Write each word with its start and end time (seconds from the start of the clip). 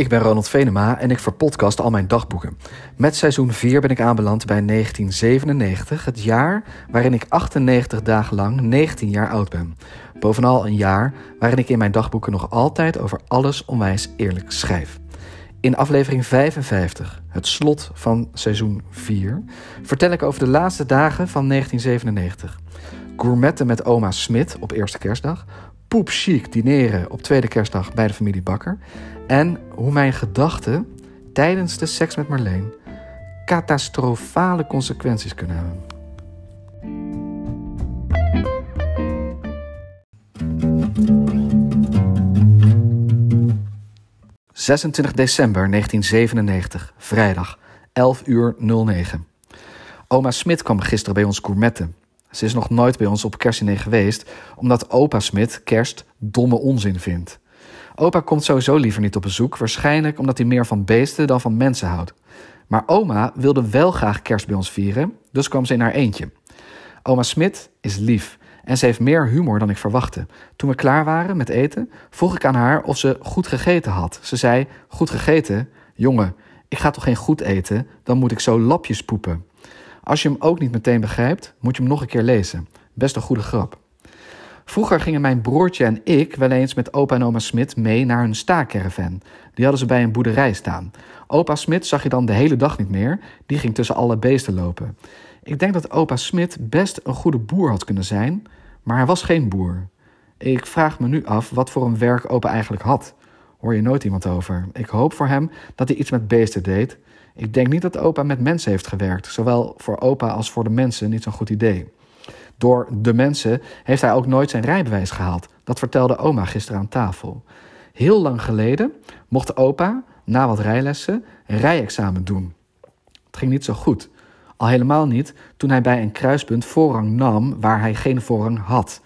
Ik 0.00 0.08
ben 0.08 0.20
Ronald 0.20 0.48
Venema 0.48 0.98
en 0.98 1.10
ik 1.10 1.18
verpodcast 1.18 1.80
al 1.80 1.90
mijn 1.90 2.08
dagboeken. 2.08 2.58
Met 2.96 3.16
seizoen 3.16 3.52
4 3.52 3.80
ben 3.80 3.90
ik 3.90 4.00
aanbeland 4.00 4.46
bij 4.46 4.66
1997, 4.66 6.04
het 6.04 6.22
jaar 6.22 6.62
waarin 6.90 7.14
ik 7.14 7.26
98 7.28 8.02
dagen 8.02 8.36
lang 8.36 8.60
19 8.60 9.10
jaar 9.10 9.30
oud 9.30 9.50
ben. 9.50 9.76
Bovenal 10.20 10.66
een 10.66 10.74
jaar 10.76 11.12
waarin 11.38 11.58
ik 11.58 11.68
in 11.68 11.78
mijn 11.78 11.92
dagboeken 11.92 12.32
nog 12.32 12.50
altijd 12.50 12.98
over 12.98 13.20
alles 13.26 13.64
onwijs 13.64 14.12
eerlijk 14.16 14.52
schrijf. 14.52 14.98
In 15.60 15.76
aflevering 15.76 16.26
55, 16.26 17.22
het 17.28 17.46
slot 17.46 17.90
van 17.92 18.28
seizoen 18.32 18.82
4, 18.90 19.42
vertel 19.82 20.10
ik 20.10 20.22
over 20.22 20.40
de 20.40 20.48
laatste 20.48 20.86
dagen 20.86 21.28
van 21.28 21.48
1997. 21.48 22.60
Gourmetten 23.16 23.66
met 23.66 23.84
oma 23.84 24.10
Smit 24.10 24.56
op 24.60 24.72
eerste 24.72 24.98
kerstdag, 24.98 25.46
poep 25.88 26.08
chic 26.08 26.52
dineren 26.52 27.10
op 27.10 27.22
tweede 27.22 27.48
kerstdag 27.48 27.94
bij 27.94 28.06
de 28.06 28.14
familie 28.14 28.42
Bakker 28.42 28.78
en 29.30 29.58
hoe 29.74 29.92
mijn 29.92 30.12
gedachten 30.12 31.00
tijdens 31.32 31.78
de 31.78 31.86
seks 31.86 32.16
met 32.16 32.28
Marleen 32.28 32.72
catastrofale 33.44 34.66
consequenties 34.66 35.34
kunnen 35.34 35.56
hebben. 35.56 35.78
...26 44.52 45.14
december 45.14 45.70
1997, 45.70 46.94
vrijdag, 46.96 47.58
11 47.92 48.22
uur 48.26 48.54
09. 48.58 49.26
Oma 50.08 50.30
Smit 50.30 50.62
kwam 50.62 50.80
gisteren 50.80 51.14
bij 51.14 51.24
ons 51.24 51.38
gourmetten. 51.38 51.94
Ze 52.30 52.44
is 52.44 52.54
nog 52.54 52.70
nooit 52.70 52.98
bij 52.98 53.06
ons 53.06 53.24
op 53.24 53.38
kerstdiner 53.38 53.78
geweest... 53.78 54.30
...omdat 54.56 54.90
opa 54.90 55.20
Smit 55.20 55.62
kerst 55.64 56.04
domme 56.18 56.58
onzin 56.58 57.00
vindt. 57.00 57.40
Opa 58.00 58.20
komt 58.20 58.44
sowieso 58.44 58.76
liever 58.76 59.00
niet 59.00 59.16
op 59.16 59.22
bezoek, 59.22 59.56
waarschijnlijk 59.56 60.18
omdat 60.18 60.38
hij 60.38 60.46
meer 60.46 60.66
van 60.66 60.84
beesten 60.84 61.26
dan 61.26 61.40
van 61.40 61.56
mensen 61.56 61.88
houdt. 61.88 62.14
Maar 62.66 62.82
oma 62.86 63.32
wilde 63.34 63.70
wel 63.70 63.90
graag 63.90 64.22
kerst 64.22 64.46
bij 64.46 64.56
ons 64.56 64.70
vieren, 64.70 65.16
dus 65.32 65.48
kwam 65.48 65.64
ze 65.64 65.74
in 65.74 65.80
haar 65.80 65.92
eentje. 65.92 66.30
Oma 67.02 67.22
Smit 67.22 67.70
is 67.80 67.96
lief 67.96 68.38
en 68.64 68.78
ze 68.78 68.86
heeft 68.86 69.00
meer 69.00 69.28
humor 69.28 69.58
dan 69.58 69.70
ik 69.70 69.76
verwachtte. 69.76 70.26
Toen 70.56 70.70
we 70.70 70.74
klaar 70.74 71.04
waren 71.04 71.36
met 71.36 71.48
eten, 71.48 71.90
vroeg 72.10 72.34
ik 72.34 72.44
aan 72.44 72.54
haar 72.54 72.82
of 72.82 72.98
ze 72.98 73.18
goed 73.20 73.46
gegeten 73.46 73.92
had. 73.92 74.18
Ze 74.22 74.36
zei: 74.36 74.66
Goed 74.88 75.10
gegeten? 75.10 75.68
Jongen, 75.94 76.34
ik 76.68 76.78
ga 76.78 76.90
toch 76.90 77.04
geen 77.04 77.16
goed 77.16 77.40
eten, 77.40 77.86
dan 78.02 78.18
moet 78.18 78.32
ik 78.32 78.40
zo 78.40 78.60
lapjes 78.60 79.02
poepen. 79.02 79.44
Als 80.02 80.22
je 80.22 80.28
hem 80.28 80.36
ook 80.40 80.58
niet 80.58 80.72
meteen 80.72 81.00
begrijpt, 81.00 81.54
moet 81.60 81.76
je 81.76 81.82
hem 81.82 81.90
nog 81.90 82.00
een 82.00 82.06
keer 82.06 82.22
lezen. 82.22 82.68
Best 82.92 83.16
een 83.16 83.22
goede 83.22 83.42
grap. 83.42 83.78
Vroeger 84.70 85.00
gingen 85.00 85.20
mijn 85.20 85.40
broertje 85.40 85.84
en 85.84 86.00
ik 86.04 86.34
wel 86.34 86.50
eens 86.50 86.74
met 86.74 86.92
opa 86.92 87.14
en 87.14 87.24
oma 87.24 87.38
Smit 87.38 87.76
mee 87.76 88.04
naar 88.04 88.20
hun 88.20 88.34
staakerven. 88.34 89.20
Die 89.54 89.64
hadden 89.64 89.78
ze 89.78 89.86
bij 89.86 90.02
een 90.02 90.12
boerderij 90.12 90.52
staan. 90.52 90.90
Opa 91.26 91.54
Smit 91.54 91.86
zag 91.86 92.02
je 92.02 92.08
dan 92.08 92.26
de 92.26 92.32
hele 92.32 92.56
dag 92.56 92.78
niet 92.78 92.90
meer, 92.90 93.20
die 93.46 93.58
ging 93.58 93.74
tussen 93.74 93.94
alle 93.94 94.16
beesten 94.16 94.54
lopen. 94.54 94.96
Ik 95.42 95.58
denk 95.58 95.72
dat 95.72 95.90
opa 95.90 96.16
Smit 96.16 96.56
best 96.60 97.00
een 97.02 97.14
goede 97.14 97.38
boer 97.38 97.70
had 97.70 97.84
kunnen 97.84 98.04
zijn, 98.04 98.42
maar 98.82 98.96
hij 98.96 99.06
was 99.06 99.22
geen 99.22 99.48
boer. 99.48 99.88
Ik 100.38 100.66
vraag 100.66 101.00
me 101.00 101.08
nu 101.08 101.24
af 101.26 101.50
wat 101.50 101.70
voor 101.70 101.86
een 101.86 101.98
werk 101.98 102.32
opa 102.32 102.48
eigenlijk 102.48 102.82
had. 102.82 103.14
Hoor 103.58 103.74
je 103.74 103.82
nooit 103.82 104.04
iemand 104.04 104.26
over. 104.26 104.68
Ik 104.72 104.88
hoop 104.88 105.12
voor 105.12 105.28
hem 105.28 105.50
dat 105.74 105.88
hij 105.88 105.96
iets 105.96 106.10
met 106.10 106.28
beesten 106.28 106.62
deed. 106.62 106.98
Ik 107.34 107.54
denk 107.54 107.68
niet 107.68 107.82
dat 107.82 107.98
opa 107.98 108.22
met 108.22 108.40
mensen 108.40 108.70
heeft 108.70 108.86
gewerkt. 108.86 109.26
Zowel 109.26 109.74
voor 109.76 110.00
opa 110.00 110.28
als 110.28 110.50
voor 110.50 110.64
de 110.64 110.70
mensen 110.70 111.10
niet 111.10 111.22
zo'n 111.22 111.32
goed 111.32 111.50
idee. 111.50 111.88
Door 112.60 112.88
de 112.92 113.14
mensen 113.14 113.62
heeft 113.84 114.02
hij 114.02 114.12
ook 114.12 114.26
nooit 114.26 114.50
zijn 114.50 114.64
rijbewijs 114.64 115.10
gehaald. 115.10 115.48
Dat 115.64 115.78
vertelde 115.78 116.16
oma 116.16 116.44
gisteren 116.44 116.80
aan 116.80 116.88
tafel. 116.88 117.44
Heel 117.92 118.20
lang 118.20 118.42
geleden 118.42 118.92
mocht 119.28 119.56
opa, 119.56 120.02
na 120.24 120.46
wat 120.46 120.58
rijlessen, 120.58 121.24
een 121.46 121.58
rijexamen 121.58 122.24
doen. 122.24 122.54
Het 123.26 123.36
ging 123.36 123.50
niet 123.50 123.64
zo 123.64 123.74
goed. 123.74 124.08
Al 124.56 124.68
helemaal 124.68 125.06
niet 125.06 125.34
toen 125.56 125.70
hij 125.70 125.80
bij 125.80 126.02
een 126.02 126.12
kruispunt 126.12 126.64
voorrang 126.64 127.10
nam 127.10 127.60
waar 127.60 127.80
hij 127.80 127.94
geen 127.94 128.20
voorrang 128.20 128.58
had. 128.58 129.00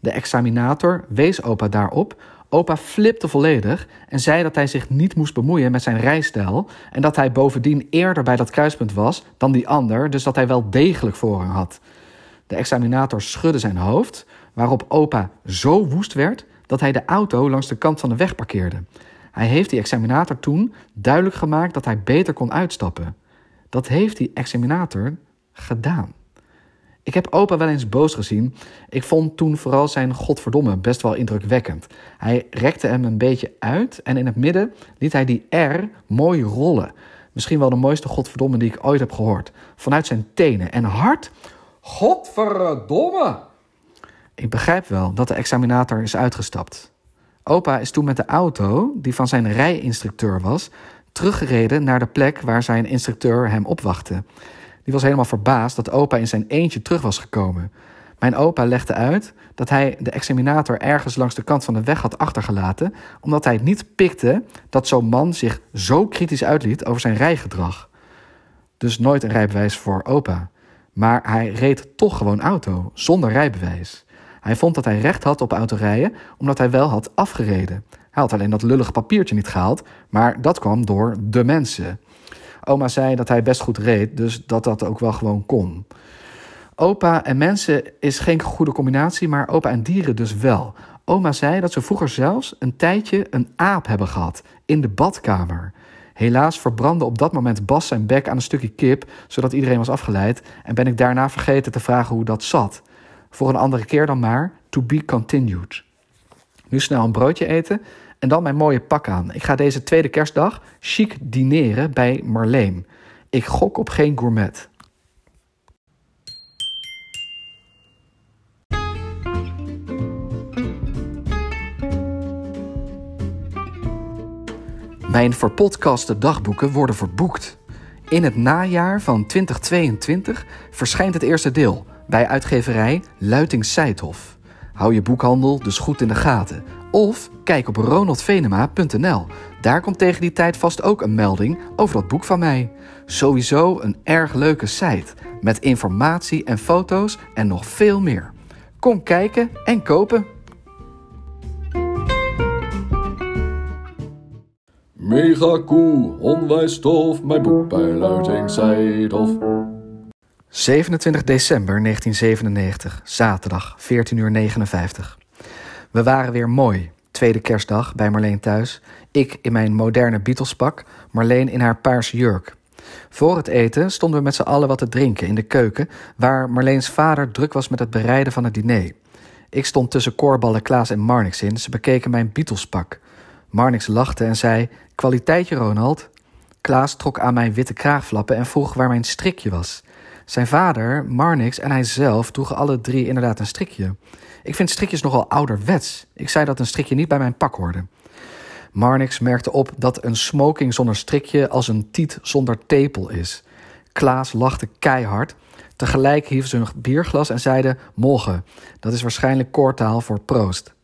De 0.00 0.10
examinator 0.10 1.04
wees 1.08 1.42
opa 1.42 1.68
daarop. 1.68 2.22
Opa 2.48 2.76
flipte 2.76 3.28
volledig 3.28 3.86
en 4.08 4.20
zei 4.20 4.42
dat 4.42 4.54
hij 4.54 4.66
zich 4.66 4.90
niet 4.90 5.14
moest 5.14 5.34
bemoeien 5.34 5.72
met 5.72 5.82
zijn 5.82 6.00
rijstijl 6.00 6.68
en 6.92 7.00
dat 7.00 7.16
hij 7.16 7.32
bovendien 7.32 7.86
eerder 7.90 8.22
bij 8.22 8.36
dat 8.36 8.50
kruispunt 8.50 8.92
was 8.92 9.24
dan 9.36 9.52
die 9.52 9.68
ander, 9.68 10.10
dus 10.10 10.22
dat 10.22 10.36
hij 10.36 10.46
wel 10.46 10.70
degelijk 10.70 11.16
voorrang 11.16 11.52
had. 11.52 11.80
De 12.50 12.56
examinator 12.56 13.22
schudde 13.22 13.58
zijn 13.58 13.76
hoofd, 13.76 14.26
waarop 14.52 14.84
opa 14.88 15.30
zo 15.46 15.86
woest 15.86 16.12
werd 16.12 16.44
dat 16.66 16.80
hij 16.80 16.92
de 16.92 17.04
auto 17.04 17.50
langs 17.50 17.68
de 17.68 17.76
kant 17.76 18.00
van 18.00 18.08
de 18.08 18.16
weg 18.16 18.34
parkeerde. 18.34 18.82
Hij 19.32 19.46
heeft 19.46 19.70
die 19.70 19.78
examinator 19.78 20.38
toen 20.38 20.74
duidelijk 20.92 21.34
gemaakt 21.34 21.74
dat 21.74 21.84
hij 21.84 22.02
beter 22.02 22.34
kon 22.34 22.52
uitstappen. 22.52 23.16
Dat 23.68 23.88
heeft 23.88 24.16
die 24.16 24.30
examinator 24.34 25.16
gedaan. 25.52 26.12
Ik 27.02 27.14
heb 27.14 27.26
opa 27.30 27.56
wel 27.56 27.68
eens 27.68 27.88
boos 27.88 28.14
gezien. 28.14 28.54
Ik 28.88 29.02
vond 29.02 29.36
toen 29.36 29.56
vooral 29.56 29.88
zijn 29.88 30.14
godverdomme 30.14 30.76
best 30.76 31.02
wel 31.02 31.14
indrukwekkend. 31.14 31.86
Hij 32.18 32.46
rekte 32.50 32.86
hem 32.86 33.04
een 33.04 33.18
beetje 33.18 33.52
uit 33.58 34.02
en 34.02 34.16
in 34.16 34.26
het 34.26 34.36
midden 34.36 34.72
liet 34.98 35.12
hij 35.12 35.24
die 35.24 35.46
R 35.50 35.88
mooi 36.06 36.42
rollen. 36.42 36.92
Misschien 37.32 37.58
wel 37.58 37.70
de 37.70 37.76
mooiste 37.76 38.08
godverdomme 38.08 38.56
die 38.56 38.72
ik 38.72 38.86
ooit 38.86 39.00
heb 39.00 39.12
gehoord. 39.12 39.52
Vanuit 39.76 40.06
zijn 40.06 40.26
tenen 40.34 40.72
en 40.72 40.84
hard 40.84 41.30
Godverdomme! 41.80 43.38
Ik 44.34 44.50
begrijp 44.50 44.86
wel 44.86 45.12
dat 45.14 45.28
de 45.28 45.34
examinator 45.34 46.02
is 46.02 46.16
uitgestapt. 46.16 46.92
Opa 47.42 47.78
is 47.78 47.90
toen 47.90 48.04
met 48.04 48.16
de 48.16 48.24
auto, 48.24 48.92
die 48.96 49.14
van 49.14 49.28
zijn 49.28 49.52
rijinstructeur 49.52 50.40
was, 50.40 50.70
teruggereden 51.12 51.84
naar 51.84 51.98
de 51.98 52.06
plek 52.06 52.40
waar 52.40 52.62
zijn 52.62 52.86
instructeur 52.86 53.50
hem 53.50 53.66
opwachtte. 53.66 54.22
Die 54.84 54.92
was 54.92 55.02
helemaal 55.02 55.24
verbaasd 55.24 55.76
dat 55.76 55.90
opa 55.90 56.16
in 56.16 56.28
zijn 56.28 56.44
eentje 56.48 56.82
terug 56.82 57.02
was 57.02 57.18
gekomen. 57.18 57.72
Mijn 58.18 58.36
opa 58.36 58.64
legde 58.64 58.94
uit 58.94 59.32
dat 59.54 59.68
hij 59.68 59.96
de 59.98 60.10
examinator 60.10 60.78
ergens 60.78 61.16
langs 61.16 61.34
de 61.34 61.42
kant 61.42 61.64
van 61.64 61.74
de 61.74 61.82
weg 61.82 62.00
had 62.00 62.18
achtergelaten, 62.18 62.94
omdat 63.20 63.44
hij 63.44 63.58
niet 63.62 63.94
pikte 63.94 64.42
dat 64.68 64.88
zo'n 64.88 65.08
man 65.08 65.34
zich 65.34 65.60
zo 65.74 66.06
kritisch 66.06 66.44
uitliet 66.44 66.84
over 66.84 67.00
zijn 67.00 67.16
rijgedrag. 67.16 67.88
Dus 68.76 68.98
nooit 68.98 69.22
een 69.22 69.30
rijbewijs 69.30 69.76
voor 69.76 70.04
opa. 70.04 70.50
Maar 70.92 71.20
hij 71.22 71.48
reed 71.48 71.96
toch 71.96 72.16
gewoon 72.16 72.40
auto, 72.40 72.90
zonder 72.94 73.30
rijbewijs. 73.30 74.04
Hij 74.40 74.56
vond 74.56 74.74
dat 74.74 74.84
hij 74.84 75.00
recht 75.00 75.24
had 75.24 75.40
op 75.40 75.52
autorijden, 75.52 76.14
omdat 76.38 76.58
hij 76.58 76.70
wel 76.70 76.88
had 76.88 77.10
afgereden. 77.14 77.84
Hij 77.90 78.22
had 78.22 78.32
alleen 78.32 78.50
dat 78.50 78.62
lullige 78.62 78.92
papiertje 78.92 79.34
niet 79.34 79.48
gehaald, 79.48 79.82
maar 80.08 80.42
dat 80.42 80.58
kwam 80.58 80.86
door 80.86 81.16
de 81.20 81.44
mensen. 81.44 82.00
Oma 82.64 82.88
zei 82.88 83.14
dat 83.14 83.28
hij 83.28 83.42
best 83.42 83.60
goed 83.60 83.78
reed, 83.78 84.16
dus 84.16 84.46
dat 84.46 84.64
dat 84.64 84.84
ook 84.84 84.98
wel 84.98 85.12
gewoon 85.12 85.46
kon. 85.46 85.86
Opa 86.74 87.24
en 87.24 87.36
mensen 87.36 87.82
is 88.00 88.18
geen 88.18 88.42
goede 88.42 88.72
combinatie, 88.72 89.28
maar 89.28 89.48
opa 89.48 89.70
en 89.70 89.82
dieren 89.82 90.16
dus 90.16 90.36
wel. 90.36 90.74
Oma 91.04 91.32
zei 91.32 91.60
dat 91.60 91.72
ze 91.72 91.80
vroeger 91.80 92.08
zelfs 92.08 92.56
een 92.58 92.76
tijdje 92.76 93.26
een 93.30 93.48
aap 93.56 93.86
hebben 93.86 94.08
gehad 94.08 94.42
in 94.64 94.80
de 94.80 94.88
badkamer. 94.88 95.72
Helaas 96.20 96.60
verbrandde 96.60 97.04
op 97.04 97.18
dat 97.18 97.32
moment 97.32 97.66
Bas 97.66 97.86
zijn 97.86 98.06
bek 98.06 98.28
aan 98.28 98.36
een 98.36 98.42
stukje 98.42 98.68
kip, 98.68 99.04
zodat 99.26 99.52
iedereen 99.52 99.78
was 99.78 99.88
afgeleid, 99.88 100.42
en 100.64 100.74
ben 100.74 100.86
ik 100.86 100.98
daarna 100.98 101.30
vergeten 101.30 101.72
te 101.72 101.80
vragen 101.80 102.14
hoe 102.14 102.24
dat 102.24 102.42
zat. 102.42 102.82
Voor 103.30 103.48
een 103.48 103.56
andere 103.56 103.84
keer 103.84 104.06
dan 104.06 104.18
maar, 104.18 104.52
to 104.68 104.82
be 104.82 105.04
continued. 105.04 105.84
Nu 106.68 106.80
snel 106.80 107.04
een 107.04 107.12
broodje 107.12 107.46
eten 107.46 107.82
en 108.18 108.28
dan 108.28 108.42
mijn 108.42 108.56
mooie 108.56 108.80
pak 108.80 109.08
aan. 109.08 109.32
Ik 109.32 109.42
ga 109.42 109.54
deze 109.54 109.82
tweede 109.82 110.08
kerstdag 110.08 110.62
chic 110.80 111.16
dineren 111.20 111.92
bij 111.92 112.20
Marleen. 112.24 112.86
Ik 113.30 113.44
gok 113.44 113.78
op 113.78 113.88
geen 113.88 114.18
gourmet. 114.18 114.68
Mijn 125.10 125.32
verpodcaste 125.32 126.18
dagboeken 126.18 126.70
worden 126.72 126.94
verboekt. 126.94 127.58
In 128.08 128.24
het 128.24 128.36
najaar 128.36 129.00
van 129.00 129.26
2022 129.26 130.46
verschijnt 130.70 131.14
het 131.14 131.22
eerste 131.22 131.50
deel 131.50 131.86
bij 132.06 132.26
uitgeverij 132.26 133.02
Luiting 133.18 133.64
Seithof. 133.64 134.38
Hou 134.72 134.94
je 134.94 135.02
boekhandel 135.02 135.58
dus 135.58 135.78
goed 135.78 136.00
in 136.00 136.08
de 136.08 136.14
gaten. 136.14 136.64
Of 136.90 137.30
kijk 137.44 137.68
op 137.68 137.76
ronaldvenema.nl. 137.76 139.26
Daar 139.60 139.80
komt 139.80 139.98
tegen 139.98 140.20
die 140.20 140.32
tijd 140.32 140.56
vast 140.56 140.82
ook 140.82 141.02
een 141.02 141.14
melding 141.14 141.58
over 141.76 141.94
dat 141.94 142.08
boek 142.08 142.24
van 142.24 142.38
mij. 142.38 142.72
Sowieso 143.06 143.80
een 143.80 143.96
erg 144.04 144.34
leuke 144.34 144.66
site 144.66 145.12
met 145.40 145.58
informatie 145.58 146.44
en 146.44 146.58
foto's 146.58 147.18
en 147.34 147.46
nog 147.46 147.66
veel 147.66 148.00
meer. 148.00 148.32
Kom 148.78 149.02
kijken 149.02 149.50
en 149.64 149.82
kopen. 149.82 150.26
Mega 155.02 155.62
cool, 155.66 156.16
onwijs 156.18 156.78
tof, 156.78 157.22
mijn 157.22 157.42
boek 157.42 157.68
bij 157.68 157.92
Luiting 157.92 158.50
Seidhof. 158.50 159.30
27 160.48 161.24
december 161.24 161.82
1997, 161.82 163.00
zaterdag, 163.04 163.74
14 163.78 164.16
uur 164.16 164.30
59. 164.30 165.18
We 165.90 166.02
waren 166.02 166.32
weer 166.32 166.48
mooi, 166.48 166.90
tweede 167.10 167.40
kerstdag 167.40 167.94
bij 167.94 168.10
Marleen 168.10 168.40
thuis. 168.40 168.82
Ik 169.10 169.38
in 169.42 169.52
mijn 169.52 169.74
moderne 169.74 170.20
Beatlespak, 170.20 170.84
Marleen 171.10 171.48
in 171.48 171.60
haar 171.60 171.76
paarse 171.76 172.16
jurk. 172.16 172.56
Voor 173.08 173.36
het 173.36 173.48
eten 173.48 173.90
stonden 173.90 174.18
we 174.18 174.24
met 174.24 174.34
z'n 174.34 174.42
allen 174.42 174.68
wat 174.68 174.78
te 174.78 174.88
drinken 174.88 175.26
in 175.26 175.34
de 175.34 175.42
keuken, 175.42 175.88
waar 176.16 176.50
Marleens 176.50 176.88
vader 176.88 177.30
druk 177.30 177.52
was 177.52 177.68
met 177.68 177.78
het 177.78 177.90
bereiden 177.90 178.32
van 178.32 178.44
het 178.44 178.54
diner. 178.54 178.92
Ik 179.50 179.66
stond 179.66 179.90
tussen 179.90 180.14
koorballen 180.14 180.62
Klaas 180.62 180.90
en 180.90 180.98
Marnix 180.98 181.42
in. 181.42 181.56
Ze 181.56 181.70
bekeken 181.70 182.10
mijn 182.10 182.30
Beatlespak. 182.32 183.00
Marnix 183.50 183.86
lachte 183.86 184.24
en 184.24 184.36
zei: 184.36 184.68
Kwaliteitje, 184.94 185.54
Ronald. 185.54 186.08
Klaas 186.60 186.94
trok 186.96 187.18
aan 187.18 187.34
mijn 187.34 187.52
witte 187.52 187.72
kraagflappen 187.72 188.36
en 188.36 188.46
vroeg 188.46 188.74
waar 188.74 188.88
mijn 188.88 189.04
strikje 189.04 189.50
was. 189.50 189.82
Zijn 190.24 190.46
vader, 190.46 191.04
Marnix 191.04 191.58
en 191.58 191.70
hij 191.70 191.84
zelf 191.84 192.30
droegen 192.30 192.56
alle 192.56 192.80
drie 192.80 193.06
inderdaad 193.06 193.38
een 193.38 193.46
strikje. 193.46 193.94
Ik 194.42 194.54
vind 194.54 194.70
strikjes 194.70 195.02
nogal 195.02 195.30
ouderwets. 195.30 196.06
Ik 196.14 196.28
zei 196.28 196.44
dat 196.44 196.58
een 196.58 196.66
strikje 196.66 196.94
niet 196.94 197.08
bij 197.08 197.18
mijn 197.18 197.36
pak 197.36 197.54
hoorde. 197.54 197.84
Marnix 198.72 199.18
merkte 199.18 199.52
op 199.52 199.70
dat 199.76 200.04
een 200.04 200.16
smoking 200.16 200.74
zonder 200.74 200.96
strikje 200.96 201.48
als 201.48 201.68
een 201.68 201.90
tiet 201.90 202.18
zonder 202.22 202.58
tepel 202.66 203.08
is. 203.08 203.42
Klaas 203.92 204.32
lachte 204.32 204.68
keihard. 204.78 205.34
Tegelijk 205.76 206.26
hief 206.26 206.46
ze 206.46 206.56
een 206.56 206.66
bierglas 206.76 207.30
en 207.30 207.40
zeide 207.40 207.76
morgen. 207.94 208.44
Dat 208.80 208.92
is 208.92 209.02
waarschijnlijk 209.02 209.52
koortaal 209.52 210.00
voor 210.00 210.20
proost. 210.20 210.74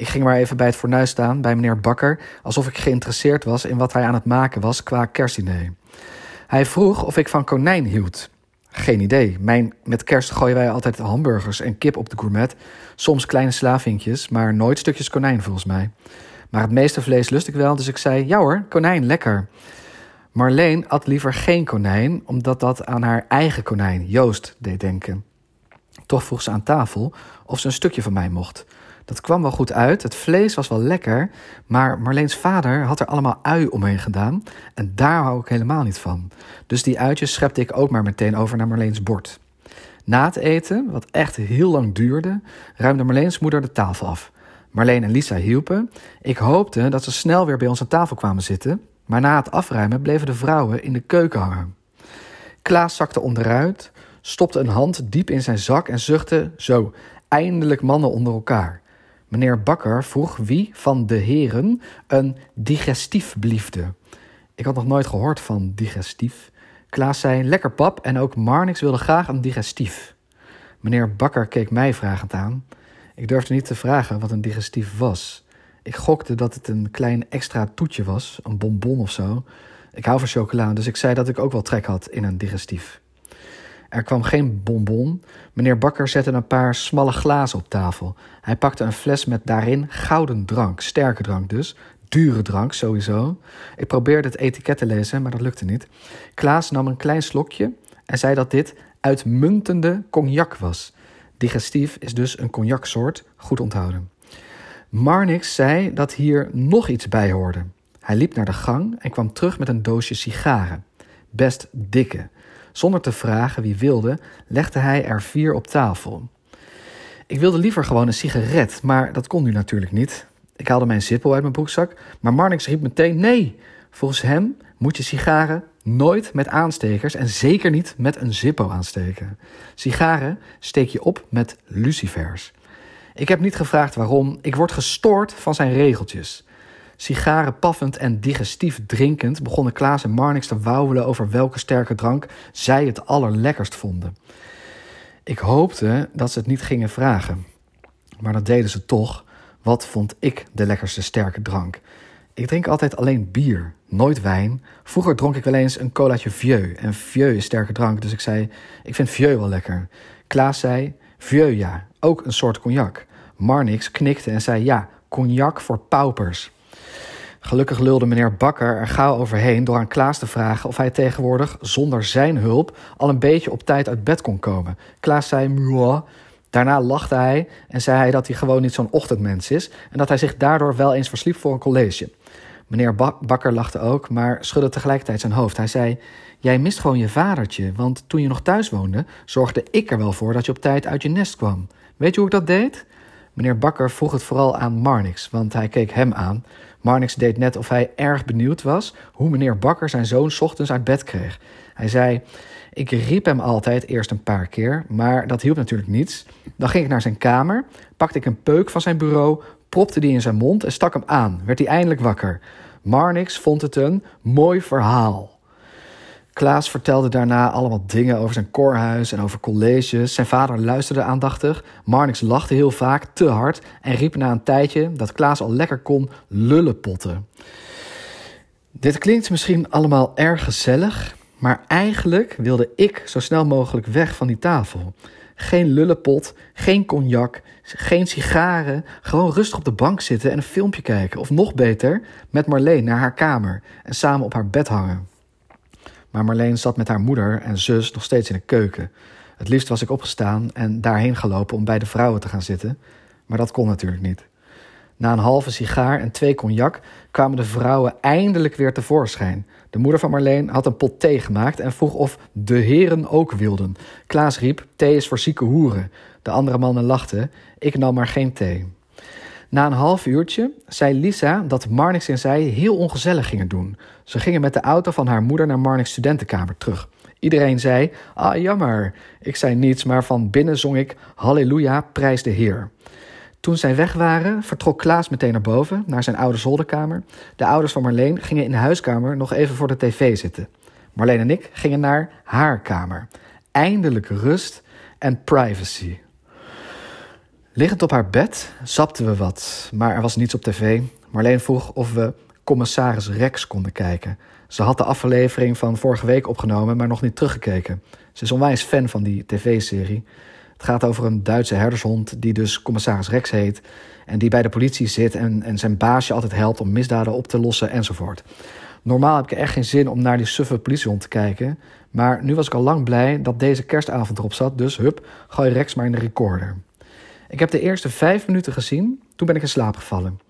Ik 0.00 0.08
ging 0.08 0.24
maar 0.24 0.36
even 0.36 0.56
bij 0.56 0.66
het 0.66 0.76
fornuis 0.76 1.10
staan, 1.10 1.40
bij 1.40 1.54
meneer 1.54 1.80
Bakker, 1.80 2.20
alsof 2.42 2.68
ik 2.68 2.78
geïnteresseerd 2.78 3.44
was 3.44 3.64
in 3.64 3.76
wat 3.76 3.92
hij 3.92 4.02
aan 4.02 4.14
het 4.14 4.24
maken 4.24 4.60
was 4.60 4.82
qua 4.82 5.04
kerstdiner. 5.04 5.72
Hij 6.46 6.66
vroeg 6.66 7.04
of 7.04 7.16
ik 7.16 7.28
van 7.28 7.44
konijn 7.44 7.84
hield. 7.84 8.30
Geen 8.70 9.00
idee. 9.00 9.36
Mijn, 9.40 9.74
met 9.84 10.04
kerst 10.04 10.30
gooien 10.30 10.56
wij 10.56 10.70
altijd 10.70 10.98
hamburgers 10.98 11.60
en 11.60 11.78
kip 11.78 11.96
op 11.96 12.08
de 12.08 12.18
gourmet. 12.18 12.56
Soms 12.94 13.26
kleine 13.26 13.50
slavinkjes, 13.50 14.28
maar 14.28 14.54
nooit 14.54 14.78
stukjes 14.78 15.10
konijn 15.10 15.42
volgens 15.42 15.64
mij. 15.64 15.90
Maar 16.50 16.62
het 16.62 16.70
meeste 16.70 17.02
vlees 17.02 17.30
lust 17.30 17.48
ik 17.48 17.54
wel, 17.54 17.76
dus 17.76 17.88
ik 17.88 17.96
zei: 17.96 18.26
Ja 18.26 18.38
hoor, 18.38 18.64
konijn, 18.68 19.06
lekker. 19.06 19.48
Marleen 20.32 20.88
at 20.88 21.06
liever 21.06 21.34
geen 21.34 21.64
konijn, 21.64 22.22
omdat 22.24 22.60
dat 22.60 22.86
aan 22.86 23.02
haar 23.02 23.24
eigen 23.28 23.62
konijn, 23.62 24.06
Joost, 24.06 24.56
deed 24.58 24.80
denken. 24.80 25.24
Toch 26.06 26.24
vroeg 26.24 26.42
ze 26.42 26.50
aan 26.50 26.62
tafel 26.62 27.12
of 27.44 27.58
ze 27.58 27.66
een 27.66 27.72
stukje 27.72 28.02
van 28.02 28.12
mij 28.12 28.28
mocht. 28.28 28.66
Dat 29.10 29.20
kwam 29.20 29.42
wel 29.42 29.50
goed 29.50 29.72
uit, 29.72 30.02
het 30.02 30.14
vlees 30.14 30.54
was 30.54 30.68
wel 30.68 30.80
lekker, 30.80 31.30
maar 31.66 31.98
Marleens 31.98 32.36
vader 32.36 32.84
had 32.84 33.00
er 33.00 33.06
allemaal 33.06 33.38
ui 33.42 33.66
omheen 33.66 33.98
gedaan 33.98 34.42
en 34.74 34.92
daar 34.94 35.22
hou 35.22 35.40
ik 35.40 35.48
helemaal 35.48 35.82
niet 35.82 35.98
van. 35.98 36.30
Dus 36.66 36.82
die 36.82 37.00
uitjes 37.00 37.32
schepte 37.32 37.60
ik 37.60 37.76
ook 37.76 37.90
maar 37.90 38.02
meteen 38.02 38.36
over 38.36 38.56
naar 38.56 38.68
Marleens 38.68 39.02
bord. 39.02 39.40
Na 40.04 40.24
het 40.24 40.36
eten, 40.36 40.90
wat 40.90 41.06
echt 41.10 41.36
heel 41.36 41.70
lang 41.70 41.94
duurde, 41.94 42.40
ruimde 42.76 43.04
Marleens 43.04 43.38
moeder 43.38 43.60
de 43.60 43.72
tafel 43.72 44.06
af. 44.06 44.32
Marleen 44.70 45.04
en 45.04 45.10
Lisa 45.10 45.36
hielpen. 45.36 45.90
Ik 46.20 46.36
hoopte 46.36 46.88
dat 46.88 47.04
ze 47.04 47.12
snel 47.12 47.46
weer 47.46 47.56
bij 47.56 47.68
ons 47.68 47.80
aan 47.80 47.86
tafel 47.86 48.16
kwamen 48.16 48.42
zitten, 48.42 48.82
maar 49.06 49.20
na 49.20 49.36
het 49.36 49.50
afruimen 49.50 50.02
bleven 50.02 50.26
de 50.26 50.34
vrouwen 50.34 50.82
in 50.82 50.92
de 50.92 51.00
keuken 51.00 51.40
hangen. 51.40 51.74
Klaas 52.62 52.96
zakte 52.96 53.20
onderuit, 53.20 53.92
stopte 54.20 54.58
een 54.58 54.68
hand 54.68 55.12
diep 55.12 55.30
in 55.30 55.42
zijn 55.42 55.58
zak 55.58 55.88
en 55.88 56.00
zuchtte: 56.00 56.50
Zo, 56.56 56.94
eindelijk 57.28 57.82
mannen 57.82 58.10
onder 58.10 58.32
elkaar. 58.32 58.79
Meneer 59.30 59.62
Bakker 59.62 60.04
vroeg 60.04 60.36
wie 60.36 60.70
van 60.72 61.06
de 61.06 61.14
heren 61.14 61.82
een 62.06 62.36
digestief 62.54 63.36
bliefde. 63.38 63.92
Ik 64.54 64.64
had 64.64 64.74
nog 64.74 64.86
nooit 64.86 65.06
gehoord 65.06 65.40
van 65.40 65.72
digestief. 65.74 66.50
Klaas 66.88 67.20
zei: 67.20 67.44
Lekker 67.44 67.70
pap, 67.70 68.00
en 68.00 68.18
ook 68.18 68.36
Marnix 68.36 68.80
wilde 68.80 68.98
graag 68.98 69.28
een 69.28 69.40
digestief. 69.40 70.14
Meneer 70.80 71.16
Bakker 71.16 71.46
keek 71.46 71.70
mij 71.70 71.94
vragend 71.94 72.32
aan. 72.32 72.64
Ik 73.14 73.28
durfde 73.28 73.54
niet 73.54 73.64
te 73.64 73.74
vragen 73.74 74.20
wat 74.20 74.30
een 74.30 74.40
digestief 74.40 74.98
was. 74.98 75.46
Ik 75.82 75.96
gokte 75.96 76.34
dat 76.34 76.54
het 76.54 76.68
een 76.68 76.90
klein 76.90 77.30
extra 77.30 77.68
toetje 77.74 78.04
was, 78.04 78.40
een 78.42 78.58
bonbon 78.58 78.98
of 78.98 79.10
zo. 79.10 79.44
Ik 79.92 80.04
hou 80.04 80.18
van 80.18 80.28
chocola, 80.28 80.72
dus 80.72 80.86
ik 80.86 80.96
zei 80.96 81.14
dat 81.14 81.28
ik 81.28 81.38
ook 81.38 81.52
wel 81.52 81.62
trek 81.62 81.84
had 81.84 82.08
in 82.08 82.24
een 82.24 82.38
digestief. 82.38 83.00
Er 83.90 84.02
kwam 84.02 84.22
geen 84.22 84.62
bonbon. 84.62 85.22
Meneer 85.52 85.78
Bakker 85.78 86.08
zette 86.08 86.30
een 86.30 86.46
paar 86.46 86.74
smalle 86.74 87.12
glazen 87.12 87.58
op 87.58 87.68
tafel. 87.68 88.14
Hij 88.40 88.56
pakte 88.56 88.84
een 88.84 88.92
fles 88.92 89.24
met 89.24 89.40
daarin 89.44 89.86
gouden 89.88 90.44
drank, 90.44 90.80
sterke 90.80 91.22
drank 91.22 91.48
dus. 91.48 91.76
Dure 92.08 92.42
drank 92.42 92.72
sowieso. 92.72 93.40
Ik 93.76 93.86
probeerde 93.86 94.28
het 94.28 94.36
etiket 94.36 94.78
te 94.78 94.86
lezen, 94.86 95.22
maar 95.22 95.30
dat 95.30 95.40
lukte 95.40 95.64
niet. 95.64 95.88
Klaas 96.34 96.70
nam 96.70 96.86
een 96.86 96.96
klein 96.96 97.22
slokje 97.22 97.72
en 98.06 98.18
zei 98.18 98.34
dat 98.34 98.50
dit 98.50 98.74
uitmuntende 99.00 100.02
cognac 100.10 100.56
was. 100.56 100.92
Digestief 101.36 101.96
is 101.96 102.14
dus 102.14 102.38
een 102.38 102.50
cognacsoort, 102.50 103.24
goed 103.36 103.60
onthouden. 103.60 104.10
Marnix 104.88 105.54
zei 105.54 105.94
dat 105.94 106.12
hier 106.12 106.48
nog 106.52 106.88
iets 106.88 107.08
bij 107.08 107.32
hoorde. 107.32 107.64
Hij 108.00 108.16
liep 108.16 108.34
naar 108.34 108.44
de 108.44 108.52
gang 108.52 108.96
en 108.98 109.10
kwam 109.10 109.32
terug 109.32 109.58
met 109.58 109.68
een 109.68 109.82
doosje 109.82 110.14
sigaren. 110.14 110.84
Best 111.30 111.68
dikke. 111.70 112.28
Zonder 112.72 113.00
te 113.00 113.12
vragen 113.12 113.62
wie 113.62 113.76
wilde, 113.76 114.18
legde 114.46 114.78
hij 114.78 115.04
er 115.04 115.22
vier 115.22 115.52
op 115.52 115.66
tafel. 115.66 116.28
Ik 117.26 117.40
wilde 117.40 117.58
liever 117.58 117.84
gewoon 117.84 118.06
een 118.06 118.14
sigaret, 118.14 118.80
maar 118.82 119.12
dat 119.12 119.26
kon 119.26 119.42
nu 119.42 119.52
natuurlijk 119.52 119.92
niet. 119.92 120.26
Ik 120.56 120.68
haalde 120.68 120.86
mijn 120.86 121.02
zippel 121.02 121.32
uit 121.32 121.40
mijn 121.40 121.52
broekzak, 121.52 121.94
maar 122.20 122.34
Marnix 122.34 122.66
riep 122.66 122.80
meteen 122.80 123.16
nee. 123.16 123.58
Volgens 123.90 124.22
hem 124.22 124.56
moet 124.76 124.96
je 124.96 125.02
sigaren 125.02 125.64
nooit 125.82 126.34
met 126.34 126.48
aanstekers 126.48 127.14
en 127.14 127.28
zeker 127.28 127.70
niet 127.70 127.94
met 127.96 128.20
een 128.20 128.34
zippo 128.34 128.68
aansteken. 128.68 129.38
Sigaren 129.74 130.38
steek 130.58 130.88
je 130.88 131.02
op 131.02 131.24
met 131.28 131.56
lucifers. 131.66 132.52
Ik 133.14 133.28
heb 133.28 133.40
niet 133.40 133.56
gevraagd 133.56 133.94
waarom, 133.94 134.38
ik 134.42 134.56
word 134.56 134.72
gestoord 134.72 135.32
van 135.32 135.54
zijn 135.54 135.72
regeltjes. 135.72 136.44
Sigaren 137.00 137.58
paffend 137.58 137.96
en 137.96 138.20
digestief 138.20 138.80
drinkend 138.86 139.42
begonnen 139.42 139.72
Klaas 139.72 140.04
en 140.04 140.10
Marnix 140.10 140.46
te 140.46 140.58
wauwelen 140.58 141.06
over 141.06 141.30
welke 141.30 141.58
sterke 141.58 141.94
drank 141.94 142.26
zij 142.52 142.86
het 142.86 143.06
allerlekkerst 143.06 143.74
vonden. 143.74 144.16
Ik 145.24 145.38
hoopte 145.38 146.08
dat 146.12 146.30
ze 146.30 146.38
het 146.38 146.48
niet 146.48 146.62
gingen 146.62 146.88
vragen. 146.88 147.46
Maar 148.18 148.32
dat 148.32 148.46
deden 148.46 148.70
ze 148.70 148.84
toch. 148.84 149.24
Wat 149.62 149.86
vond 149.86 150.14
ik 150.18 150.46
de 150.52 150.66
lekkerste 150.66 151.02
sterke 151.02 151.42
drank? 151.42 151.80
Ik 152.34 152.46
drink 152.46 152.66
altijd 152.66 152.96
alleen 152.96 153.30
bier, 153.30 153.74
nooit 153.88 154.20
wijn. 154.20 154.62
Vroeger 154.82 155.16
dronk 155.16 155.36
ik 155.36 155.44
wel 155.44 155.54
eens 155.54 155.80
een 155.80 155.92
colaatje 155.92 156.30
vieux. 156.30 156.80
En 156.80 156.94
vieux 156.94 157.36
is 157.36 157.44
sterke 157.44 157.72
drank, 157.72 158.00
dus 158.00 158.12
ik 158.12 158.20
zei, 158.20 158.50
ik 158.82 158.94
vind 158.94 159.10
vieux 159.10 159.38
wel 159.38 159.48
lekker. 159.48 159.88
Klaas 160.26 160.58
zei, 160.58 160.94
vieux 161.18 161.58
ja, 161.58 161.86
ook 162.00 162.24
een 162.24 162.32
soort 162.32 162.60
cognac. 162.60 163.06
Marnix 163.36 163.90
knikte 163.90 164.30
en 164.30 164.42
zei, 164.42 164.64
ja, 164.64 164.88
cognac 165.08 165.60
voor 165.60 165.78
paupers. 165.78 166.50
Gelukkig 167.40 167.78
lulde 167.78 168.06
meneer 168.06 168.34
Bakker 168.34 168.76
er 168.76 168.88
gauw 168.88 169.16
overheen 169.16 169.64
door 169.64 169.76
aan 169.76 169.88
Klaas 169.88 170.18
te 170.18 170.26
vragen 170.26 170.68
of 170.68 170.76
hij 170.76 170.90
tegenwoordig 170.90 171.56
zonder 171.60 172.04
zijn 172.04 172.36
hulp 172.36 172.76
al 172.96 173.08
een 173.08 173.18
beetje 173.18 173.50
op 173.50 173.62
tijd 173.62 173.88
uit 173.88 174.04
bed 174.04 174.20
kon 174.20 174.38
komen. 174.38 174.78
Klaas 175.00 175.28
zei, 175.28 175.48
Mwah. 175.48 176.00
Daarna 176.50 176.80
lachte 176.80 177.14
hij 177.14 177.48
en 177.68 177.82
zei 177.82 177.98
hij 177.98 178.10
dat 178.10 178.26
hij 178.26 178.36
gewoon 178.36 178.62
niet 178.62 178.74
zo'n 178.74 178.90
ochtendmens 178.90 179.50
is 179.50 179.70
en 179.90 179.98
dat 179.98 180.08
hij 180.08 180.18
zich 180.18 180.36
daardoor 180.36 180.76
wel 180.76 180.94
eens 180.94 181.08
versliep 181.08 181.36
voor 181.36 181.52
een 181.52 181.58
college. 181.58 182.10
Meneer 182.66 182.94
Bakker 183.20 183.52
lachte 183.52 183.78
ook, 183.78 184.10
maar 184.10 184.38
schudde 184.40 184.68
tegelijkertijd 184.68 185.20
zijn 185.20 185.32
hoofd. 185.32 185.56
Hij 185.56 185.66
zei: 185.66 185.98
Jij 186.38 186.58
mist 186.58 186.78
gewoon 186.78 186.98
je 186.98 187.08
vadertje, 187.08 187.72
want 187.76 188.04
toen 188.06 188.22
je 188.22 188.28
nog 188.28 188.40
thuis 188.40 188.70
woonde, 188.70 189.04
zorgde 189.24 189.64
ik 189.70 189.90
er 189.90 189.98
wel 189.98 190.12
voor 190.12 190.32
dat 190.32 190.46
je 190.46 190.52
op 190.52 190.58
tijd 190.58 190.86
uit 190.86 191.02
je 191.02 191.08
nest 191.08 191.36
kwam. 191.36 191.66
Weet 191.96 192.14
je 192.14 192.20
hoe 192.20 192.28
ik 192.28 192.34
dat 192.34 192.46
deed? 192.46 192.86
Meneer 193.32 193.58
Bakker 193.58 193.90
vroeg 193.90 194.12
het 194.12 194.22
vooral 194.22 194.56
aan 194.56 194.72
Marnix, 194.72 195.30
want 195.30 195.52
hij 195.52 195.68
keek 195.68 195.90
hem 195.90 196.12
aan. 196.12 196.44
Marnix 196.80 197.14
deed 197.14 197.38
net 197.38 197.56
of 197.56 197.68
hij 197.68 197.90
erg 197.96 198.24
benieuwd 198.24 198.62
was 198.62 198.94
hoe 199.12 199.30
meneer 199.30 199.58
Bakker 199.58 199.88
zijn 199.88 200.06
zoon 200.06 200.30
ochtends 200.40 200.72
uit 200.72 200.84
bed 200.84 201.04
kreeg. 201.04 201.40
Hij 201.74 201.88
zei: 201.88 202.20
Ik 202.72 202.90
riep 202.90 203.24
hem 203.24 203.40
altijd 203.40 203.86
eerst 203.86 204.10
een 204.10 204.22
paar 204.22 204.46
keer, 204.46 204.84
maar 204.88 205.26
dat 205.26 205.42
hielp 205.42 205.56
natuurlijk 205.56 205.88
niets. 205.88 206.26
Dan 206.56 206.68
ging 206.68 206.84
ik 206.84 206.90
naar 206.90 207.02
zijn 207.02 207.18
kamer, 207.18 207.64
pakte 207.96 208.18
ik 208.18 208.26
een 208.26 208.42
peuk 208.42 208.70
van 208.70 208.80
zijn 208.80 208.98
bureau, 208.98 209.42
propte 209.68 210.00
die 210.00 210.12
in 210.12 210.22
zijn 210.22 210.34
mond 210.34 210.64
en 210.64 210.72
stak 210.72 210.92
hem 210.92 211.02
aan. 211.06 211.40
Werd 211.44 211.58
hij 211.58 211.68
eindelijk 211.68 212.00
wakker. 212.00 212.40
Marnix 212.82 213.38
vond 213.38 213.62
het 213.62 213.76
een 213.76 214.04
mooi 214.20 214.60
verhaal. 214.60 215.39
Klaas 216.40 216.70
vertelde 216.70 217.08
daarna 217.08 217.50
allemaal 217.50 217.82
dingen 217.86 218.18
over 218.18 218.32
zijn 218.32 218.50
koorhuis 218.50 219.12
en 219.12 219.20
over 219.20 219.40
colleges. 219.40 220.14
Zijn 220.14 220.26
vader 220.26 220.60
luisterde 220.60 221.02
aandachtig. 221.02 221.64
Marnix 221.84 222.20
lachte 222.20 222.54
heel 222.54 222.70
vaak, 222.70 223.06
te 223.12 223.28
hard, 223.28 223.60
en 223.82 223.94
riep 223.94 224.16
na 224.16 224.30
een 224.30 224.42
tijdje 224.42 224.92
dat 224.92 225.12
Klaas 225.12 225.40
al 225.40 225.52
lekker 225.52 225.78
kon 225.78 226.10
lullenpotten. 226.26 227.26
Dit 228.70 228.98
klinkt 228.98 229.30
misschien 229.30 229.70
allemaal 229.70 230.12
erg 230.14 230.44
gezellig, 230.44 231.16
maar 231.38 231.60
eigenlijk 231.66 232.36
wilde 232.38 232.68
ik 232.76 233.02
zo 233.06 233.20
snel 233.20 233.44
mogelijk 233.44 233.86
weg 233.86 234.16
van 234.16 234.26
die 234.26 234.38
tafel. 234.38 234.92
Geen 235.34 235.66
lullenpot, 235.66 236.34
geen 236.54 236.84
cognac, 236.84 237.42
geen 237.62 238.06
sigaren. 238.06 238.84
Gewoon 239.00 239.32
rustig 239.32 239.58
op 239.58 239.64
de 239.64 239.72
bank 239.72 240.00
zitten 240.00 240.30
en 240.30 240.36
een 240.36 240.42
filmpje 240.42 240.82
kijken. 240.82 241.20
Of 241.20 241.30
nog 241.30 241.54
beter, 241.54 242.02
met 242.30 242.46
Marleen 242.46 242.84
naar 242.84 242.98
haar 242.98 243.14
kamer 243.14 243.62
en 243.82 243.94
samen 243.94 244.26
op 244.26 244.34
haar 244.34 244.48
bed 244.48 244.68
hangen. 244.68 245.08
Maar 246.10 246.24
Marleen 246.24 246.58
zat 246.58 246.76
met 246.76 246.88
haar 246.88 247.00
moeder 247.00 247.40
en 247.42 247.58
zus 247.58 247.92
nog 247.92 248.02
steeds 248.02 248.30
in 248.30 248.34
de 248.34 248.42
keuken. 248.46 248.90
Het 249.36 249.48
liefst 249.48 249.68
was 249.68 249.82
ik 249.82 249.90
opgestaan 249.90 250.50
en 250.52 250.80
daarheen 250.80 251.16
gelopen 251.16 251.56
om 251.56 251.64
bij 251.64 251.78
de 251.78 251.86
vrouwen 251.86 252.20
te 252.20 252.28
gaan 252.28 252.42
zitten. 252.42 252.78
Maar 253.26 253.38
dat 253.38 253.50
kon 253.50 253.66
natuurlijk 253.66 254.02
niet. 254.02 254.24
Na 254.96 255.12
een 255.12 255.18
halve 255.18 255.50
sigaar 255.50 256.00
en 256.00 256.10
twee 256.10 256.34
cognac 256.34 256.80
kwamen 257.10 257.36
de 257.36 257.44
vrouwen 257.44 257.94
eindelijk 258.00 258.56
weer 258.56 258.72
tevoorschijn. 258.72 259.46
De 259.70 259.78
moeder 259.78 260.00
van 260.00 260.10
Marleen 260.10 260.48
had 260.48 260.66
een 260.66 260.76
pot 260.76 261.00
thee 261.00 261.20
gemaakt 261.20 261.60
en 261.60 261.72
vroeg 261.72 261.94
of 261.94 262.18
de 262.32 262.54
heren 262.54 263.08
ook 263.08 263.32
wilden. 263.32 263.74
Klaas 264.06 264.38
riep: 264.38 264.66
Thee 264.76 264.96
is 264.96 265.08
voor 265.08 265.18
zieke 265.18 265.44
hoeren. 265.44 265.90
De 266.22 266.30
andere 266.30 266.58
mannen 266.58 266.84
lachten. 266.84 267.30
Ik 267.58 267.78
nam 267.78 267.94
maar 267.94 268.06
geen 268.06 268.32
thee. 268.32 268.66
Na 269.50 269.66
een 269.66 269.72
half 269.72 270.06
uurtje 270.06 270.50
zei 270.66 271.00
Lisa 271.00 271.44
dat 271.48 271.68
Marnix 271.68 272.08
en 272.08 272.18
zij 272.18 272.42
heel 272.42 272.76
ongezellig 272.76 273.28
gingen 273.28 273.48
doen. 273.48 273.76
Ze 274.04 274.18
gingen 274.18 274.40
met 274.40 274.52
de 274.52 274.60
auto 274.60 274.90
van 274.90 275.06
haar 275.06 275.22
moeder 275.22 275.46
naar 275.46 275.58
Marnix 275.58 275.90
studentenkamer 275.90 276.56
terug. 276.56 276.88
Iedereen 277.18 277.60
zei: 277.60 277.92
Ah, 278.14 278.36
jammer. 278.36 278.94
Ik 279.20 279.36
zei 279.36 279.54
niets, 279.54 279.84
maar 279.84 280.04
van 280.04 280.30
binnen 280.30 280.58
zong 280.58 280.76
ik: 280.76 280.96
Halleluja, 281.14 281.80
prijs 281.80 282.22
de 282.22 282.30
Heer. 282.30 282.70
Toen 283.40 283.56
zij 283.56 283.76
weg 283.76 283.92
waren, 283.92 284.42
vertrok 284.42 284.78
Klaas 284.78 285.08
meteen 285.08 285.32
naar 285.32 285.40
boven, 285.40 285.84
naar 285.86 286.02
zijn 286.02 286.16
oude 286.16 286.38
zolderkamer. 286.38 287.02
De 287.36 287.46
ouders 287.46 287.72
van 287.72 287.82
Marleen 287.82 288.20
gingen 288.20 288.44
in 288.44 288.50
de 288.50 288.56
huiskamer 288.56 289.16
nog 289.16 289.32
even 289.32 289.54
voor 289.54 289.68
de 289.68 289.76
tv 289.76 290.18
zitten. 290.18 290.48
Marleen 290.92 291.20
en 291.20 291.30
ik 291.30 291.50
gingen 291.52 291.80
naar 291.80 292.10
haar 292.24 292.60
kamer. 292.60 293.08
Eindelijk 293.50 294.06
rust 294.06 294.62
en 294.98 295.24
privacy. 295.24 295.98
Liggend 297.52 297.82
op 297.82 297.90
haar 297.90 298.10
bed 298.10 298.52
zapten 298.62 299.06
we 299.06 299.16
wat, 299.16 299.70
maar 299.74 299.94
er 299.94 300.02
was 300.02 300.16
niets 300.16 300.34
op 300.34 300.42
tv. 300.42 300.80
Marleen 301.10 301.40
vroeg 301.40 301.72
of 301.72 301.92
we 301.92 302.12
commissaris 302.44 303.08
Rex 303.08 303.46
konden 303.46 303.72
kijken. 303.72 304.18
Ze 304.48 304.62
had 304.62 304.78
de 304.78 304.84
aflevering 304.84 305.58
van 305.58 305.76
vorige 305.76 306.06
week 306.06 306.28
opgenomen, 306.28 306.76
maar 306.76 306.86
nog 306.86 307.02
niet 307.02 307.16
teruggekeken. 307.16 307.82
Ze 308.12 308.24
is 308.24 308.32
onwijs 308.32 308.62
fan 308.62 308.88
van 308.88 309.02
die 309.02 309.26
tv-serie. 309.26 310.04
Het 310.52 310.64
gaat 310.64 310.84
over 310.84 311.04
een 311.04 311.22
Duitse 311.22 311.54
herdershond 311.54 312.22
die 312.22 312.32
dus 312.32 312.62
commissaris 312.62 313.08
Rex 313.08 313.30
heet. 313.30 313.62
En 314.06 314.18
die 314.18 314.30
bij 314.30 314.42
de 314.42 314.48
politie 314.48 314.86
zit 314.86 315.14
en, 315.14 315.42
en 315.42 315.58
zijn 315.58 315.76
baasje 315.76 316.12
altijd 316.12 316.34
helpt 316.34 316.60
om 316.60 316.72
misdaden 316.72 317.12
op 317.12 317.26
te 317.26 317.38
lossen 317.38 317.70
enzovoort. 317.70 318.22
Normaal 318.82 319.16
heb 319.16 319.30
ik 319.30 319.38
echt 319.38 319.52
geen 319.52 319.64
zin 319.64 319.88
om 319.88 320.02
naar 320.02 320.16
die 320.16 320.26
suffe 320.26 320.58
politiehond 320.58 321.00
te 321.00 321.08
kijken. 321.08 321.58
Maar 321.90 322.24
nu 322.24 322.34
was 322.34 322.46
ik 322.46 322.54
al 322.54 322.62
lang 322.62 322.84
blij 322.84 323.22
dat 323.22 323.40
deze 323.40 323.62
kerstavond 323.62 324.18
erop 324.18 324.34
zat. 324.34 324.58
Dus 324.58 324.76
hup, 324.76 325.06
gooi 325.28 325.50
Rex 325.50 325.74
maar 325.74 325.86
in 325.86 325.92
de 325.92 325.98
recorder. 325.98 326.56
Ik 327.30 327.38
heb 327.38 327.50
de 327.50 327.60
eerste 327.60 327.90
vijf 327.90 328.26
minuten 328.26 328.52
gezien, 328.52 329.02
toen 329.16 329.26
ben 329.26 329.36
ik 329.36 329.42
in 329.42 329.48
slaap 329.48 329.76
gevallen. 329.76 330.20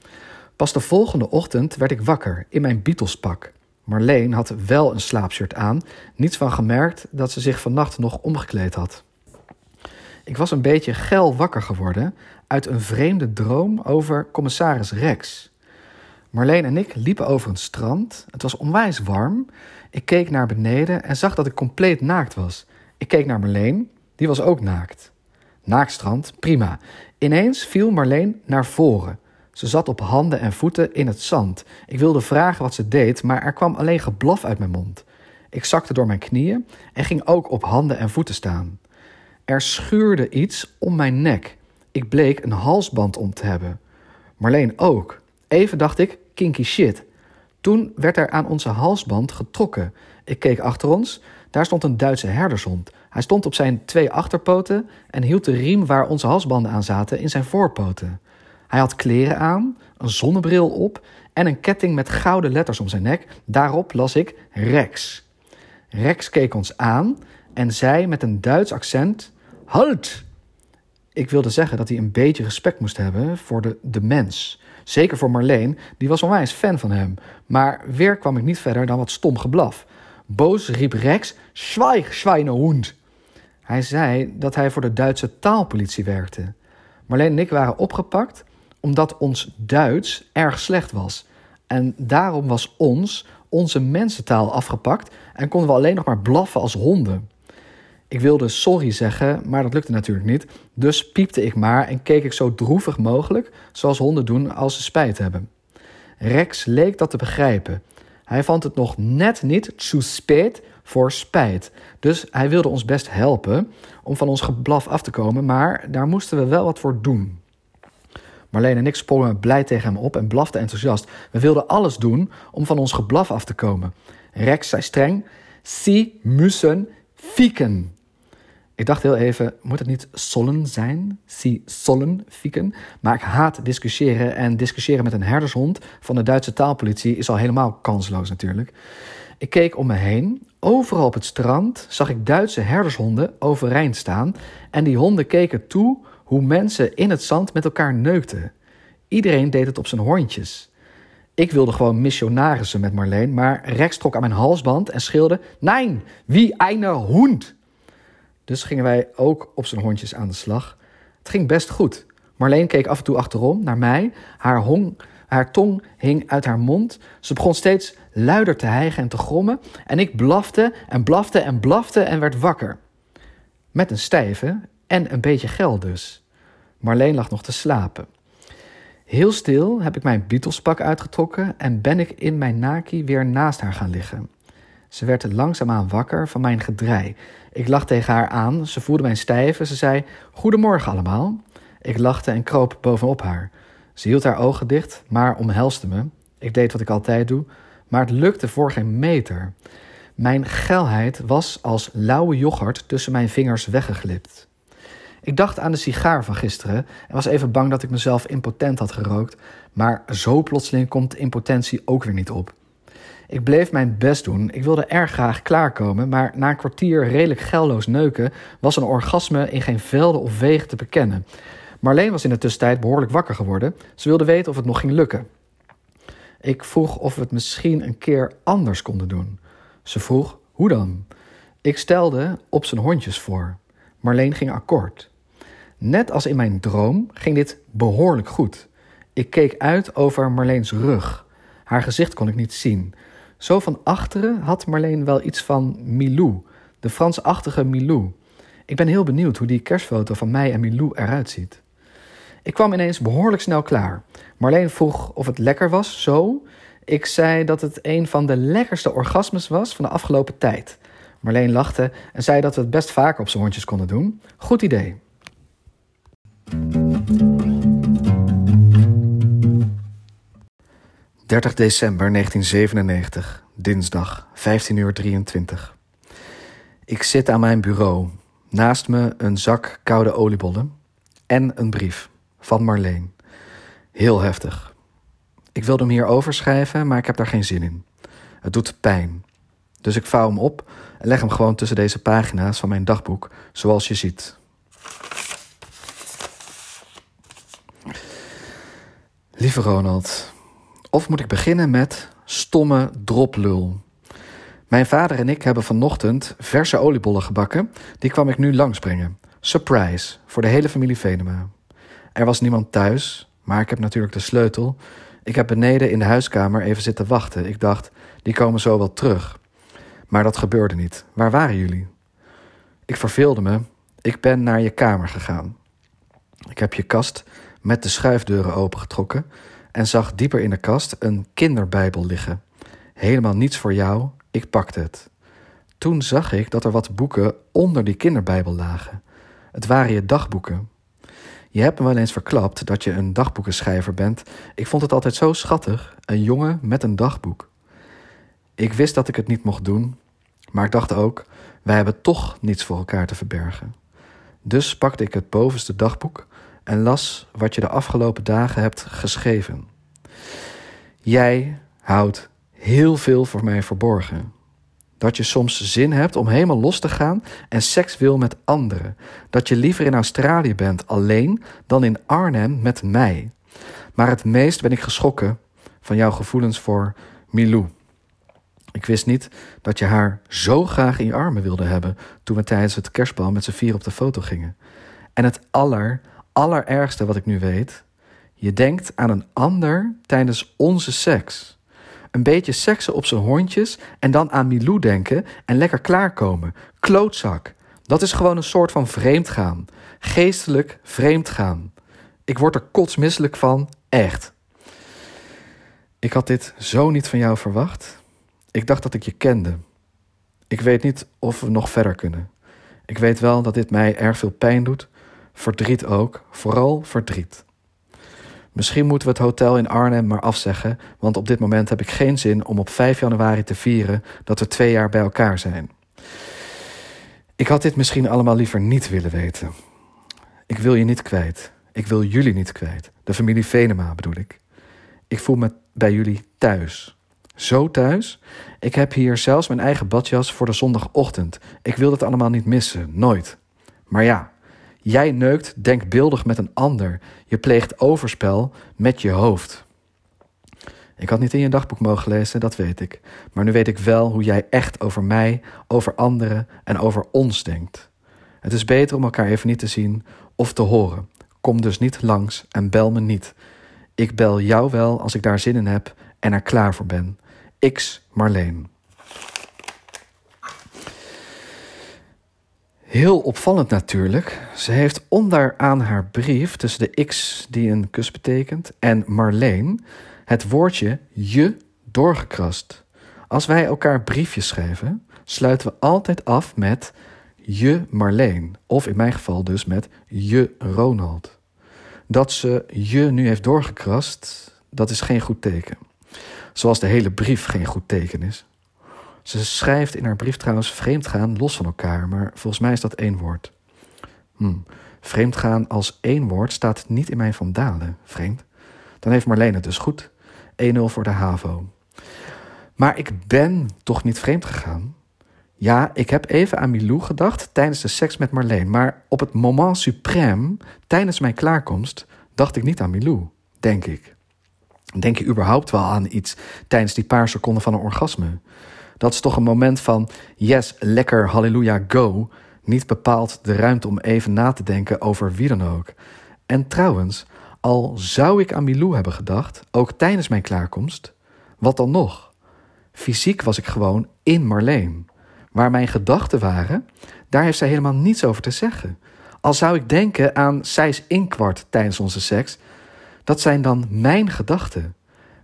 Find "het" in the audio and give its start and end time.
18.30-18.42, 31.07-31.21, 108.62-108.74, 129.78-129.88, 141.14-141.25, 147.11-147.23, 149.66-149.78, 161.18-161.28, 198.00-198.11, 224.56-224.66, 227.20-227.32, 255.26-255.38, 257.61-257.78, 262.61-262.70, 288.40-288.52, 334.81-335.11, 339.52-339.67, 344.83-344.92, 349.16-349.27, 355.14-355.31, 374.08-374.24, 382.74-382.90, 385.24-385.40, 419.14-419.22, 441.90-442.02, 458.40-458.53, 480.24-480.48, 509.54-509.64, 519.20-519.33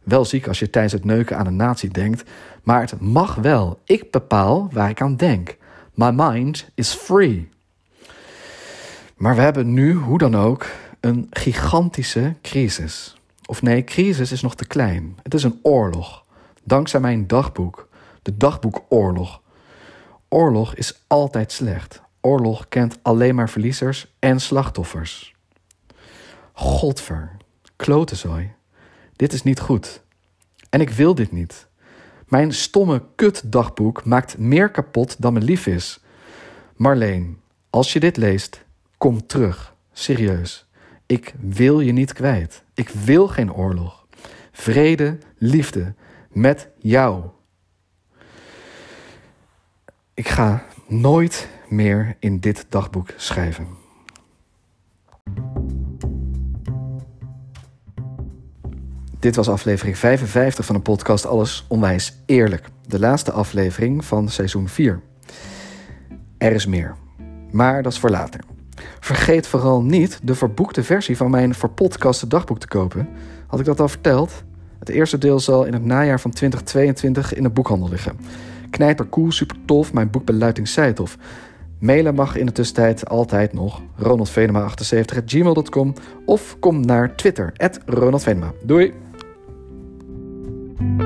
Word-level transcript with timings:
Wel 0.06 0.24
ziek 0.24 0.48
als 0.48 0.58
je 0.58 0.70
tijdens 0.70 0.92
het 0.92 1.04
neuken 1.04 1.36
aan 1.36 1.46
een 1.46 1.56
nazi 1.56 1.88
denkt, 1.88 2.30
maar 2.66 2.80
het 2.80 3.00
mag 3.00 3.34
wel. 3.34 3.80
Ik 3.84 4.10
bepaal 4.10 4.68
waar 4.72 4.90
ik 4.90 5.00
aan 5.00 5.16
denk. 5.16 5.56
My 5.94 6.10
mind 6.10 6.68
is 6.74 6.92
free. 6.92 7.48
Maar 9.16 9.34
we 9.34 9.40
hebben 9.40 9.72
nu, 9.72 9.92
hoe 9.92 10.18
dan 10.18 10.34
ook, 10.34 10.66
een 11.00 11.26
gigantische 11.30 12.34
crisis. 12.42 13.16
Of 13.46 13.62
nee, 13.62 13.84
crisis 13.84 14.32
is 14.32 14.42
nog 14.42 14.54
te 14.54 14.66
klein. 14.66 15.18
Het 15.22 15.34
is 15.34 15.42
een 15.42 15.58
oorlog. 15.62 16.24
Dankzij 16.64 17.00
mijn 17.00 17.26
dagboek, 17.26 17.88
de 18.22 18.36
dagboekoorlog. 18.36 19.40
Oorlog 20.28 20.74
is 20.74 21.02
altijd 21.06 21.52
slecht. 21.52 22.02
Oorlog 22.20 22.68
kent 22.68 22.98
alleen 23.02 23.34
maar 23.34 23.50
verliezers 23.50 24.14
en 24.18 24.40
slachtoffers. 24.40 25.34
Godver, 26.52 27.36
klotezooi. 27.76 28.52
Dit 29.16 29.32
is 29.32 29.42
niet 29.42 29.60
goed. 29.60 30.02
En 30.70 30.80
ik 30.80 30.90
wil 30.90 31.14
dit 31.14 31.32
niet. 31.32 31.65
Mijn 32.28 32.52
stomme 32.52 33.02
kutdagboek 33.14 34.04
maakt 34.04 34.38
meer 34.38 34.70
kapot 34.70 35.16
dan 35.18 35.32
me 35.32 35.40
lief 35.40 35.66
is. 35.66 36.00
Marleen, 36.76 37.40
als 37.70 37.92
je 37.92 38.00
dit 38.00 38.16
leest, 38.16 38.64
kom 38.98 39.26
terug. 39.26 39.74
Serieus. 39.92 40.66
Ik 41.06 41.34
wil 41.40 41.80
je 41.80 41.92
niet 41.92 42.12
kwijt. 42.12 42.62
Ik 42.74 42.88
wil 42.88 43.28
geen 43.28 43.52
oorlog. 43.52 44.06
Vrede, 44.52 45.18
liefde, 45.38 45.94
met 46.32 46.68
jou. 46.78 47.24
Ik 50.14 50.28
ga 50.28 50.66
nooit 50.86 51.48
meer 51.68 52.16
in 52.18 52.40
dit 52.40 52.66
dagboek 52.68 53.08
schrijven. 53.16 53.85
Dit 59.26 59.36
was 59.36 59.48
aflevering 59.48 59.98
55 59.98 60.64
van 60.64 60.74
de 60.74 60.80
podcast 60.80 61.26
Alles 61.26 61.64
Onwijs 61.68 62.16
Eerlijk. 62.26 62.68
De 62.86 62.98
laatste 62.98 63.32
aflevering 63.32 64.04
van 64.04 64.28
seizoen 64.28 64.68
4. 64.68 65.00
Er 66.38 66.52
is 66.52 66.66
meer. 66.66 66.94
Maar 67.50 67.82
dat 67.82 67.92
is 67.92 67.98
voor 67.98 68.10
later. 68.10 68.40
Vergeet 69.00 69.46
vooral 69.46 69.82
niet 69.82 70.20
de 70.22 70.34
verboekte 70.34 70.82
versie 70.82 71.16
van 71.16 71.30
mijn 71.30 71.54
verpodcaste 71.54 72.26
dagboek 72.26 72.58
te 72.58 72.68
kopen. 72.68 73.08
Had 73.46 73.60
ik 73.60 73.66
dat 73.66 73.80
al 73.80 73.88
verteld? 73.88 74.44
Het 74.78 74.88
eerste 74.88 75.18
deel 75.18 75.40
zal 75.40 75.64
in 75.64 75.72
het 75.72 75.84
najaar 75.84 76.20
van 76.20 76.30
2022 76.30 77.34
in 77.34 77.42
de 77.42 77.50
boekhandel 77.50 77.88
liggen. 77.88 78.18
Knijper 78.70 79.08
cool, 79.08 79.32
super 79.32 79.56
tof, 79.64 79.92
mijn 79.92 80.10
boek 80.10 80.24
bij 80.24 80.34
Luiting. 80.34 80.68
Mailen 81.78 82.14
mag 82.14 82.36
in 82.36 82.46
de 82.46 82.52
tussentijd 82.52 83.08
altijd 83.08 83.52
nog 83.52 83.82
ronaldvenema78.gmail.com 84.02 85.94
of 86.24 86.56
kom 86.60 86.80
naar 86.80 87.14
Twitter, 87.14 87.52
Ronald 87.86 88.26
Doei! 88.62 89.05
Thank 90.78 91.00
you. 91.00 91.05